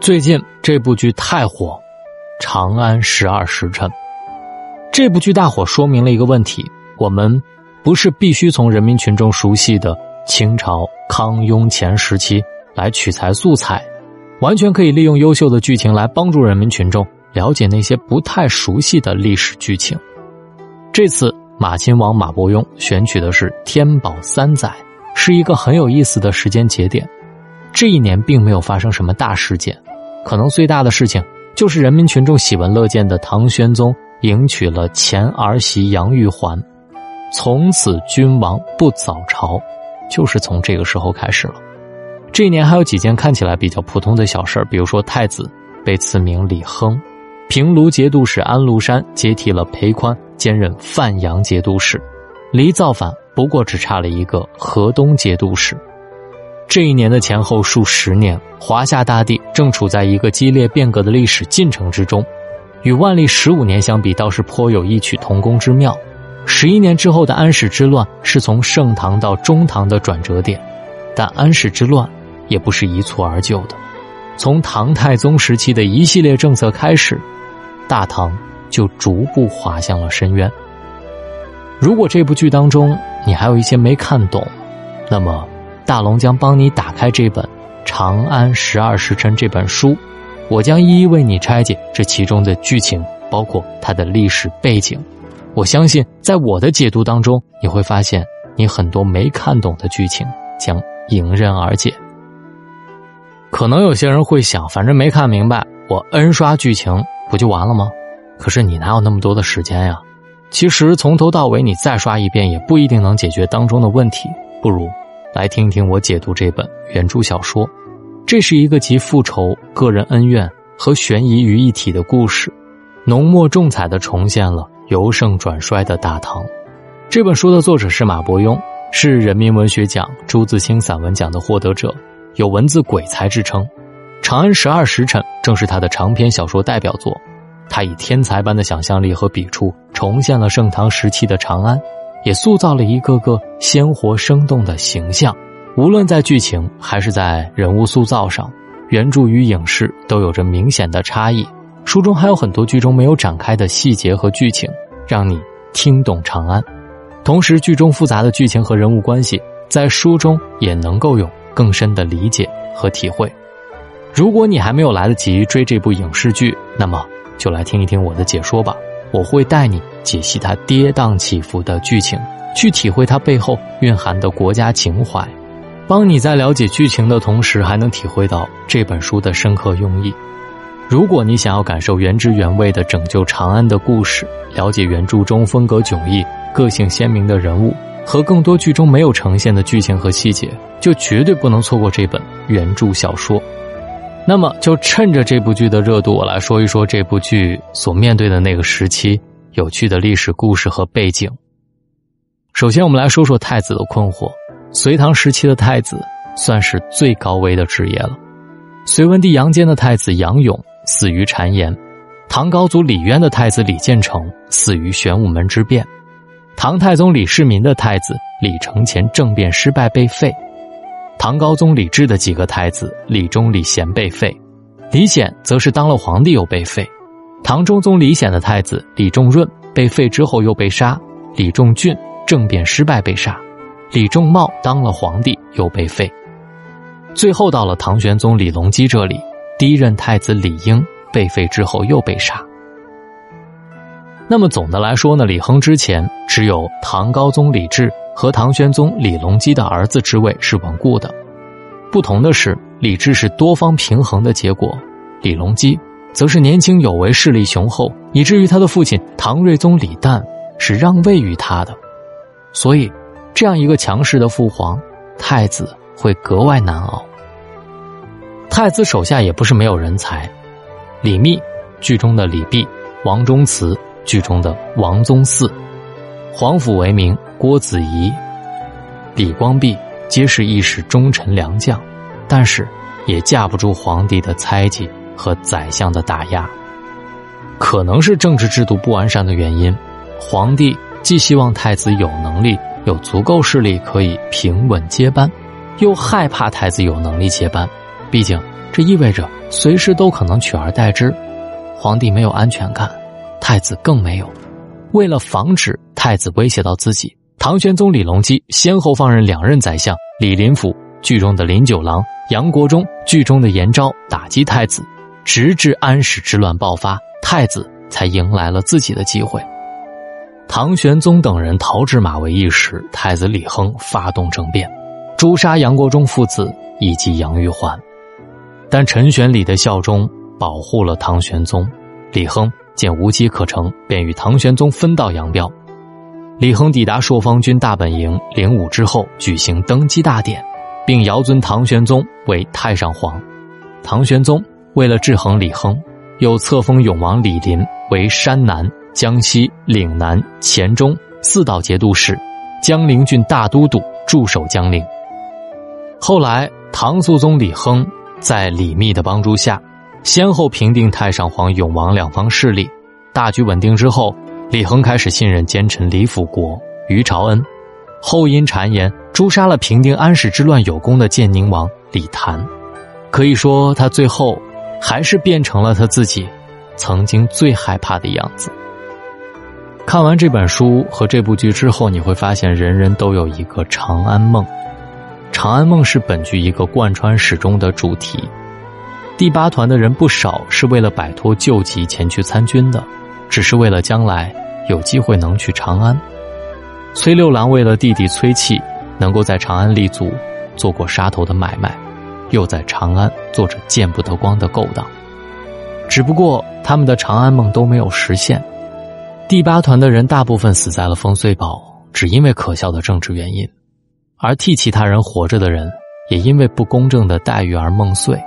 [0.00, 1.78] 最近这部剧太火，
[2.42, 3.86] 《长安十二时辰》。
[4.90, 6.64] 这部剧大火，说明了一个问题：
[6.96, 7.40] 我们
[7.84, 9.94] 不是必须从人民群众熟悉的
[10.26, 12.42] 清朝康雍乾时期
[12.74, 13.84] 来取材素材，
[14.40, 19.98] 完全可以利用优秀的剧情来帮助人民群众了解那些不太熟悉的历史剧情。
[20.94, 24.72] 这次马亲王马伯庸选取的是天宝三载，
[25.14, 27.06] 是一个很有意思的时间节点。
[27.70, 29.76] 这一年并没有发生什么大事件，
[30.24, 31.22] 可能最大的事情
[31.54, 36.62] 就是人民群众喜闻乐见的唐玄宗迎娶了前儿媳杨玉环，
[37.32, 39.60] 从此君王不早朝，
[40.10, 41.54] 就是从这个时候开始了。
[42.32, 45.50] 这一年还有几件看起来比较普通的小事比如说太子
[45.84, 47.00] 被赐名李亨，
[47.48, 52.00] 平卢节度使安禄山接替了裴宽兼任范阳节度使，
[52.52, 55.76] 离造反不过只差了一个河东节度使。
[56.70, 62.24] 这一年的前后数十年，华夏大地正处在一个激烈变革的历史进程之中，
[62.84, 65.98] 与万历十五年相比，倒是颇有异曲同工之妙。
[66.46, 70.62] 十一年之后的安史之乱是从盛唐到中唐的转折点，
[71.16, 72.08] 但安史之乱
[72.46, 73.74] 也不是一蹴而就的。
[74.36, 77.20] 从唐太宗时期的一系列政策开始，
[77.88, 78.32] 大唐
[78.70, 80.48] 就逐步滑向了深渊。
[81.80, 84.46] 如果这部剧当中你还有一些没看懂，
[85.10, 85.44] 那么。
[85.90, 87.44] 大龙将帮你打开这本
[87.84, 89.96] 《长安十二时辰》这本书，
[90.48, 94.96] 我将一一为你拆解这其中的剧情，包括它的历史背景。
[95.52, 98.24] 我相信，在我的解读当中，你会发现
[98.54, 100.24] 你很多没看懂的剧情
[100.60, 101.92] 将迎刃而解。
[103.50, 107.90] 可能有些人会想，反正没看明白，我 N 刷剧情不就完了吗？
[108.38, 109.98] 可是你哪有那么多的时间呀？
[110.50, 114.28] 其实从头到尾你再刷一遍，也不一定能解决当中的问题。
[114.62, 114.88] 不如。
[115.32, 117.68] 来听听我解读这本原著小说，
[118.26, 122.52] 这是一个集复仇、个人恩怨和悬疑于一体的故事，
[123.04, 126.44] 浓墨重彩的重现了由盛转衰的大唐。
[127.08, 128.60] 这本书的作者是马伯庸，
[128.92, 131.94] 是人民文学奖朱自清散文奖的获得者，
[132.34, 133.62] 有文字鬼才之称。
[134.20, 137.16] 《长安十二时辰》正是他的长篇小说代表作，
[137.68, 141.80] 他以天才般的想象力和笔触，重现了盛唐时期的长安。
[142.24, 145.36] 也塑造了一个个鲜活生动的形象，
[145.76, 148.50] 无论在剧情还是在人物塑造上，
[148.88, 151.46] 原著与影视都有着明显的差异。
[151.84, 154.70] 书中还有很多剧中没有展开的细节和剧情，
[155.08, 155.40] 让你
[155.72, 156.62] 听懂长安。
[157.24, 163.30] 同时，剧中复杂的剧情和人物关系，在书中也能够有更深的理解和体会。
[164.12, 167.04] 如果你还没有来得及追这部影视剧，那么
[167.38, 168.76] 就来听一听我的解说吧。
[169.12, 172.18] 我会带你解析它跌宕起伏的剧情，
[172.56, 175.26] 去体会它背后蕴含的国家情怀，
[175.86, 180.14] 帮你在了解剧情的同时，还能体会到这本书的深刻用意。
[180.88, 190.48] 如果你想要感受原汁原味的拯救长安的故事，了解原著中风格迥异、个性鲜明的人物和更多剧中没有呈现的剧情和细节，
[190.80, 193.40] 就绝对不能错过这本原著小说。
[194.26, 199.20] 那么，就趁着这部剧的热度，我来说一说这部剧所面对的那个时期
[199.52, 201.28] 有趣的历史故事和背景。
[202.52, 204.30] 首先，我们来说说太子的困惑。
[204.72, 206.00] 隋唐时期的太子
[206.36, 208.16] 算是最高危的职业了。
[208.86, 211.76] 隋文帝杨坚的太子杨勇死于谗言，
[212.28, 215.84] 唐高祖李渊的太子李建成死于玄武门之变，
[216.56, 220.32] 唐太宗李世民的太子李承乾政变失败被废。
[221.22, 224.34] 唐高宗李治的几个太子李忠、李贤被废，
[224.90, 226.82] 李显则是当了皇帝又被废。
[227.44, 230.98] 唐中宗李显的太子李重润被废之后又被杀，
[231.36, 231.94] 李重俊
[232.26, 233.38] 政变失败被杀，
[233.92, 236.10] 李重茂当了皇帝又被废。
[237.14, 239.20] 最后到了唐玄宗李隆基这里，
[239.58, 240.82] 第一任太子李英
[241.12, 242.42] 被废之后又被杀。
[244.26, 247.92] 那么总的来说呢，李亨之前只有唐高宗李治。
[248.20, 251.10] 和唐玄宗李隆基的儿子之位是稳固的，
[251.90, 254.78] 不同的是，李治是多方平衡的结果，
[255.22, 255.80] 李隆基
[256.12, 260.22] 则是年轻有为、势力雄厚，以至于他的父亲唐睿宗李旦
[260.58, 261.74] 是让位于他的，
[262.52, 262.92] 所以，
[263.32, 264.78] 这样一个强势的父皇，
[265.18, 267.02] 太子会格外难熬。
[268.50, 270.30] 太子手下也不是没有人才，
[271.00, 271.40] 李密
[271.80, 272.68] 剧中的李泌，
[273.02, 273.74] 王忠慈
[274.04, 275.50] 剧中的王宗嗣，
[276.32, 277.16] 皇甫为民。
[277.38, 278.12] 郭子仪、
[279.14, 279.74] 李光弼
[280.10, 281.80] 皆是一时忠臣良将，
[282.28, 282.68] 但是
[283.06, 284.86] 也架不住皇帝的猜忌
[285.16, 286.46] 和宰相的打压。
[287.58, 289.74] 可能是政治制度不完善的原因，
[290.20, 295.30] 皇帝既希望太子有能力、有足够势力可以平稳接班，
[295.78, 297.66] 又害怕太子有能力接班。
[298.10, 298.38] 毕竟
[298.70, 301.10] 这意味着随时都可能取而代之。
[301.74, 302.90] 皇帝没有安全感，
[303.40, 304.30] 太子更没有。
[304.92, 314.84] 为了防止太子威胁到自己，唐玄宗李隆基先后放任两任宰相李林甫（剧中的林九郎）、杨国忠（剧中的严昭）打击太子，
[315.24, 319.40] 直至安史之乱爆发，太子才迎来了自己的机会。
[320.48, 324.68] 唐玄宗等人逃至马嵬驿时，太子李亨发动政变，
[325.16, 327.78] 诛杀杨国忠父子以及杨玉环。
[328.68, 330.08] 但陈玄礼的效忠
[330.38, 331.64] 保护了唐玄宗，
[332.12, 335.52] 李亨见无机可乘，便与唐玄宗分道扬镳。
[336.38, 340.42] 李亨抵达朔方军大本营灵武之后，举行登基大典，
[340.86, 343.20] 并遥尊唐玄宗为太上皇。
[343.82, 344.42] 唐玄宗
[344.76, 345.78] 为了制衡李亨，
[346.20, 352.18] 又册封永王李璘为山南、江西、岭南、黔中四道节度使，
[352.62, 354.82] 江陵郡大都督，驻守江陵。
[356.00, 357.86] 后来，唐肃宗李亨。
[358.20, 359.58] 在李密的帮助下，
[360.02, 362.68] 先后平定太上皇、永王两方势力，
[363.12, 364.14] 大局稳定之后，
[364.50, 366.58] 李亨开始信任奸臣李辅国、
[366.88, 367.42] 于朝恩，
[368.00, 372.44] 后因谗言诛杀了平定安史之乱有功的建宁王李谭。
[373.10, 374.40] 可以说，他最后
[374.80, 376.26] 还是变成了他自己
[376.76, 378.50] 曾经最害怕的样子。
[379.84, 384.46] 看完这本书和这部剧之后，你会发现，人人都有一个长安梦。
[385.32, 388.22] 长安梦是本剧一个贯穿始终的主题。
[389.20, 392.82] 第八团的人不少是为了摆脱旧疾前去参军的，
[393.28, 394.34] 只是为了将来
[394.70, 395.94] 有机会能去长安。
[396.94, 398.58] 崔六郎为了弟弟崔器
[398.98, 400.10] 能够在长安立足，
[400.56, 401.76] 做过杀头的买卖，
[402.30, 404.86] 又在长安做着见不得光的勾当。
[405.86, 408.42] 只不过他们的长安梦都没有实现。
[409.28, 411.62] 第八团的人大部分死在了烽燧堡，
[411.92, 413.46] 只因为可笑的政治原因。
[414.16, 415.70] 而替其他人活着的人，
[416.08, 418.18] 也因为不公正的待遇而梦碎。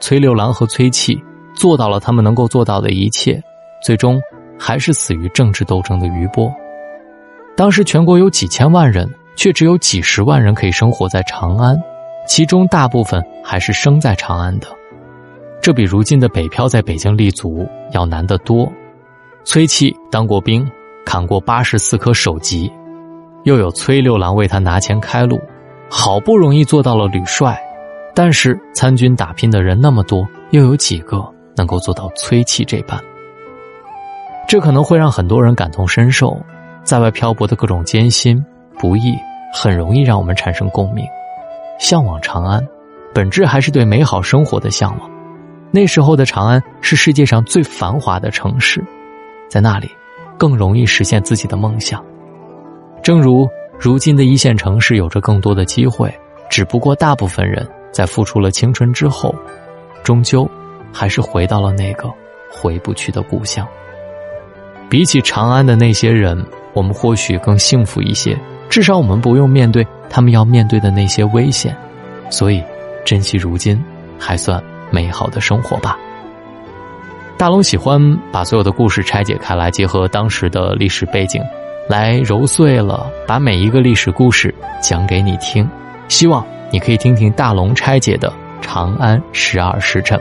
[0.00, 1.18] 崔六郎和崔器
[1.54, 3.42] 做到了他们能够做到的一切，
[3.82, 4.20] 最终
[4.58, 6.52] 还是死于政治斗争的余波。
[7.56, 11.74] 当时全国有几千万人，却只有几十万人可以生活在长安，
[12.26, 14.66] 其中大部分还是生在长安的。
[15.62, 18.70] 这比如今的北漂在北京立足要难得多。
[19.44, 20.70] 崔器当过兵，
[21.04, 22.70] 砍过八十四颗首级。
[23.44, 25.40] 又有崔六郎为他拿钱开路，
[25.88, 27.56] 好不容易做到了旅帅，
[28.16, 31.22] 但是参军打拼的人那么多，又有几个
[31.54, 32.98] 能够做到崔琦这般？
[34.48, 36.34] 这可能会让很多人感同身受，
[36.82, 38.42] 在外漂泊的各种艰辛
[38.78, 39.14] 不易，
[39.52, 41.04] 很容易让我们产生共鸣。
[41.78, 42.66] 向往长安，
[43.12, 45.10] 本质还是对美好生活的向往。
[45.70, 48.82] 那时候的长安是世界上最繁华的城市，
[49.50, 49.90] 在那里，
[50.38, 52.02] 更容易实现自己的梦想。
[53.02, 53.46] 正如
[53.78, 56.10] 如今的一线城市有着更多的机会，
[56.48, 59.34] 只不过大部分人在付出了青春之后，
[60.04, 60.46] 终究
[60.92, 62.12] 还是回到了那个
[62.52, 63.66] 回不去的故乡。
[64.90, 66.44] 比起长安的那些人，
[66.74, 68.38] 我们或许更幸福一些，
[68.68, 71.74] 至少我们不用面对他们要面对的那些危险。
[72.28, 72.62] 所以，
[73.02, 73.82] 珍惜如今
[74.18, 75.98] 还算美好的生活吧。
[77.38, 77.98] 大龙喜欢
[78.30, 81.42] 把所有的故事拆解开来，结合当时的历史背景。
[81.88, 85.66] 来揉碎了，把每一个历史故事讲给你听。
[86.08, 88.28] 希望你可以听听大龙拆解的
[88.60, 90.18] 《长安十二时辰》。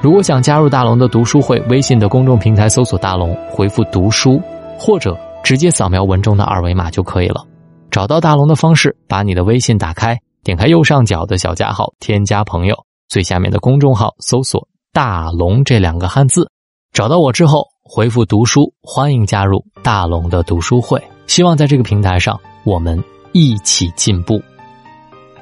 [0.00, 4.40] 如果想加入大龙的读书会，微信的公众平台搜索“大龙”，回复“读书”，
[4.78, 7.44] 或者直接扫描文中的二维码就可以了。
[7.90, 12.76] 找到大龙的方式：把你的微信打开，点开右上角的小加号，添加朋友，
[13.08, 16.50] 最下面的公众号搜索“大龙”这两个汉字，
[16.92, 17.68] 找到我之后。
[17.86, 20.98] 回复读书，欢迎加入大龙的读书会。
[21.26, 22.98] 希望在这个平台上，我们
[23.32, 24.40] 一起进步。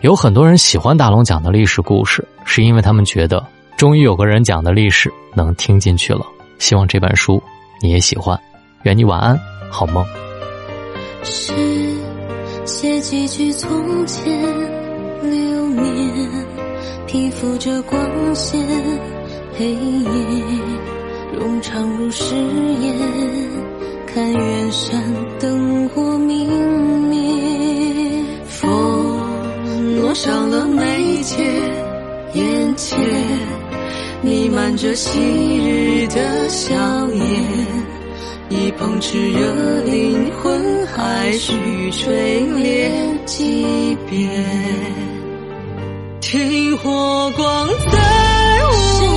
[0.02, 6.26] 有很多人喜欢大龙讲的历史故事，是因为他们觉得终于有个人讲的历史能听进去了。
[6.58, 7.40] 希望这本书
[7.80, 8.36] 你也喜欢。
[8.82, 9.38] 愿你晚安，
[9.70, 10.04] 好梦。
[11.22, 11.52] 是
[12.64, 14.36] 写几句从前
[15.22, 16.28] 流年，
[17.06, 18.60] 披覆着光线
[19.56, 20.08] 黑夜。
[21.38, 22.98] 冗长如誓言，
[24.12, 25.00] 看远山
[25.38, 26.48] 灯火明，
[32.72, 32.98] 眼前
[34.22, 35.20] 弥漫着昔
[35.58, 36.74] 日的笑
[37.08, 37.20] 颜，
[38.48, 41.52] 一捧炽热灵魂，还需
[41.90, 44.30] 锤炼几遍，
[46.22, 47.98] 听火光在。
[48.64, 49.11] 我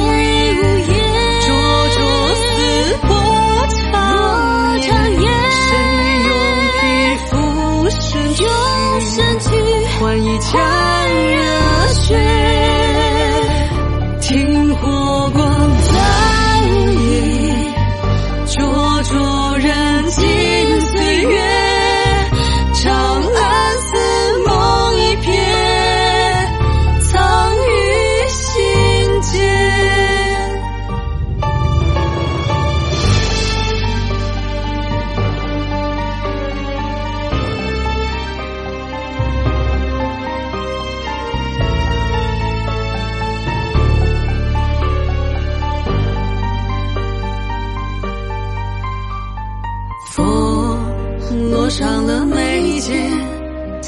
[51.66, 52.94] 锁上了眉睫，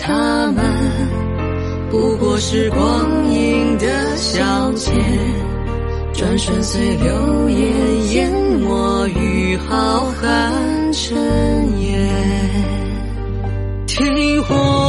[0.02, 0.66] 他们
[1.92, 4.92] 不过是光阴的消遣。
[6.12, 10.52] 转瞬随流言，淹没于浩瀚
[10.92, 11.16] 尘
[11.84, 12.10] 烟，
[13.86, 14.87] 听火。